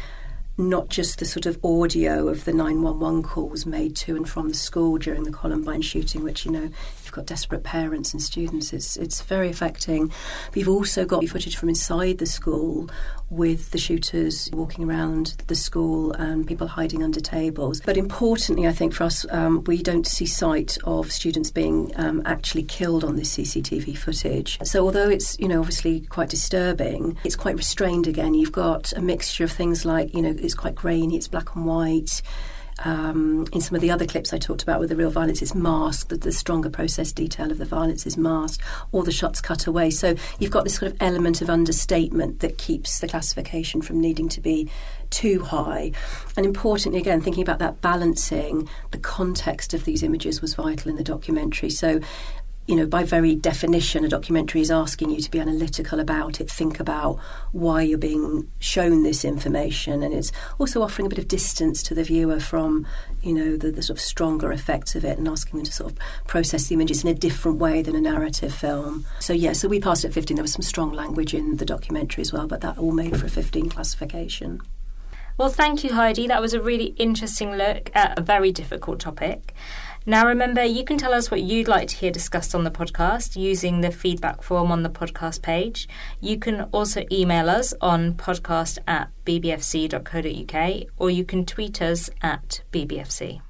not 0.58 0.88
just 0.88 1.18
the 1.18 1.26
sort 1.26 1.44
of 1.44 1.62
audio 1.62 2.28
of 2.28 2.46
the 2.46 2.52
911 2.52 3.22
calls 3.22 3.66
made 3.66 3.94
to 3.94 4.16
and 4.16 4.28
from 4.28 4.48
the 4.48 4.54
school 4.54 4.96
during 4.96 5.24
the 5.24 5.30
Columbine 5.30 5.82
shooting, 5.82 6.22
which, 6.22 6.46
you 6.46 6.52
know, 6.52 6.70
got 7.16 7.26
desperate 7.26 7.64
parents 7.64 8.12
and 8.12 8.22
students. 8.22 8.72
It's, 8.72 8.96
it's 8.96 9.22
very 9.22 9.48
affecting. 9.48 10.12
You've 10.54 10.68
also 10.68 11.04
got 11.04 11.26
footage 11.26 11.56
from 11.56 11.68
inside 11.68 12.18
the 12.18 12.26
school 12.26 12.88
with 13.30 13.70
the 13.70 13.78
shooters 13.78 14.48
walking 14.52 14.88
around 14.88 15.34
the 15.48 15.54
school 15.54 16.12
and 16.12 16.46
people 16.46 16.68
hiding 16.68 17.02
under 17.02 17.18
tables. 17.18 17.80
But 17.80 17.96
importantly, 17.96 18.68
I 18.68 18.72
think 18.72 18.94
for 18.94 19.04
us, 19.04 19.26
um, 19.30 19.64
we 19.64 19.82
don't 19.82 20.06
see 20.06 20.26
sight 20.26 20.78
of 20.84 21.10
students 21.10 21.50
being 21.50 21.90
um, 21.96 22.22
actually 22.24 22.62
killed 22.62 23.02
on 23.02 23.16
this 23.16 23.36
CCTV 23.36 23.96
footage. 23.98 24.58
So 24.62 24.84
although 24.84 25.08
it's 25.08 25.38
you 25.40 25.48
know 25.48 25.58
obviously 25.58 26.00
quite 26.02 26.28
disturbing, 26.28 27.16
it's 27.24 27.36
quite 27.36 27.56
restrained. 27.56 28.06
Again, 28.06 28.34
you've 28.34 28.52
got 28.52 28.92
a 28.92 29.00
mixture 29.00 29.44
of 29.44 29.50
things 29.50 29.84
like 29.84 30.14
you 30.14 30.22
know 30.22 30.34
it's 30.38 30.54
quite 30.54 30.74
grainy, 30.74 31.16
it's 31.16 31.28
black 31.28 31.56
and 31.56 31.66
white. 31.66 32.22
Um, 32.84 33.46
in 33.52 33.60
some 33.60 33.74
of 33.74 33.80
the 33.80 33.90
other 33.90 34.06
clips 34.06 34.32
I 34.32 34.38
talked 34.38 34.62
about 34.62 34.80
with 34.80 34.90
the 34.90 34.96
real 34.96 35.10
violence, 35.10 35.40
it's 35.40 35.54
masked. 35.54 36.10
The, 36.10 36.16
the 36.16 36.32
stronger 36.32 36.68
process 36.68 37.10
detail 37.12 37.50
of 37.50 37.58
the 37.58 37.64
violence 37.64 38.06
is 38.06 38.16
masked, 38.16 38.62
or 38.92 39.02
the 39.02 39.12
shots 39.12 39.40
cut 39.40 39.66
away. 39.66 39.90
So 39.90 40.14
you've 40.38 40.50
got 40.50 40.64
this 40.64 40.74
sort 40.74 40.92
of 40.92 40.98
element 41.00 41.40
of 41.40 41.48
understatement 41.48 42.40
that 42.40 42.58
keeps 42.58 42.98
the 42.98 43.08
classification 43.08 43.80
from 43.80 44.00
needing 44.00 44.28
to 44.30 44.40
be 44.40 44.70
too 45.10 45.42
high. 45.42 45.92
And 46.36 46.44
importantly, 46.44 47.00
again, 47.00 47.20
thinking 47.20 47.42
about 47.42 47.60
that 47.60 47.80
balancing, 47.80 48.68
the 48.90 48.98
context 48.98 49.72
of 49.72 49.84
these 49.84 50.02
images 50.02 50.40
was 50.40 50.54
vital 50.54 50.90
in 50.90 50.96
the 50.96 51.04
documentary. 51.04 51.70
So 51.70 52.00
you 52.66 52.74
know, 52.74 52.86
by 52.86 53.04
very 53.04 53.34
definition, 53.34 54.04
a 54.04 54.08
documentary 54.08 54.60
is 54.60 54.70
asking 54.70 55.10
you 55.10 55.20
to 55.20 55.30
be 55.30 55.38
analytical 55.38 56.00
about 56.00 56.40
it, 56.40 56.50
think 56.50 56.80
about 56.80 57.18
why 57.52 57.82
you're 57.82 57.96
being 57.96 58.50
shown 58.58 59.04
this 59.04 59.24
information, 59.24 60.02
and 60.02 60.12
it's 60.12 60.32
also 60.58 60.82
offering 60.82 61.06
a 61.06 61.08
bit 61.08 61.18
of 61.18 61.28
distance 61.28 61.82
to 61.84 61.94
the 61.94 62.02
viewer 62.02 62.40
from, 62.40 62.86
you 63.22 63.32
know, 63.32 63.56
the, 63.56 63.70
the 63.70 63.82
sort 63.82 63.98
of 63.98 64.02
stronger 64.02 64.50
effects 64.50 64.96
of 64.96 65.04
it, 65.04 65.16
and 65.16 65.28
asking 65.28 65.58
them 65.58 65.64
to 65.64 65.72
sort 65.72 65.92
of 65.92 65.98
process 66.26 66.66
the 66.66 66.74
images 66.74 67.04
in 67.04 67.10
a 67.10 67.14
different 67.14 67.58
way 67.58 67.82
than 67.82 67.94
a 67.94 68.00
narrative 68.00 68.52
film. 68.52 69.06
So 69.20 69.32
yeah, 69.32 69.52
so 69.52 69.68
we 69.68 69.78
passed 69.78 70.04
at 70.04 70.12
15. 70.12 70.36
There 70.36 70.42
was 70.42 70.52
some 70.52 70.62
strong 70.62 70.92
language 70.92 71.34
in 71.34 71.58
the 71.58 71.64
documentary 71.64 72.22
as 72.22 72.32
well, 72.32 72.48
but 72.48 72.62
that 72.62 72.78
all 72.78 72.92
made 72.92 73.16
for 73.16 73.26
a 73.26 73.30
15 73.30 73.68
classification. 73.68 74.60
Well, 75.38 75.50
thank 75.50 75.84
you, 75.84 75.92
Heidi. 75.92 76.26
That 76.26 76.40
was 76.40 76.54
a 76.54 76.62
really 76.62 76.94
interesting 76.96 77.52
look 77.52 77.90
at 77.94 78.18
a 78.18 78.22
very 78.22 78.50
difficult 78.50 79.00
topic. 79.00 79.54
Now, 80.08 80.24
remember, 80.24 80.62
you 80.62 80.84
can 80.84 80.98
tell 80.98 81.12
us 81.12 81.32
what 81.32 81.42
you'd 81.42 81.66
like 81.66 81.88
to 81.88 81.96
hear 81.96 82.12
discussed 82.12 82.54
on 82.54 82.62
the 82.62 82.70
podcast 82.70 83.34
using 83.34 83.80
the 83.80 83.90
feedback 83.90 84.40
form 84.40 84.70
on 84.70 84.84
the 84.84 84.88
podcast 84.88 85.42
page. 85.42 85.88
You 86.20 86.38
can 86.38 86.62
also 86.70 87.04
email 87.10 87.50
us 87.50 87.74
on 87.80 88.14
podcast 88.14 88.78
at 88.86 89.10
bbfc.co.uk 89.24 90.86
or 90.96 91.10
you 91.10 91.24
can 91.24 91.44
tweet 91.44 91.82
us 91.82 92.08
at 92.22 92.62
bbfc. 92.72 93.40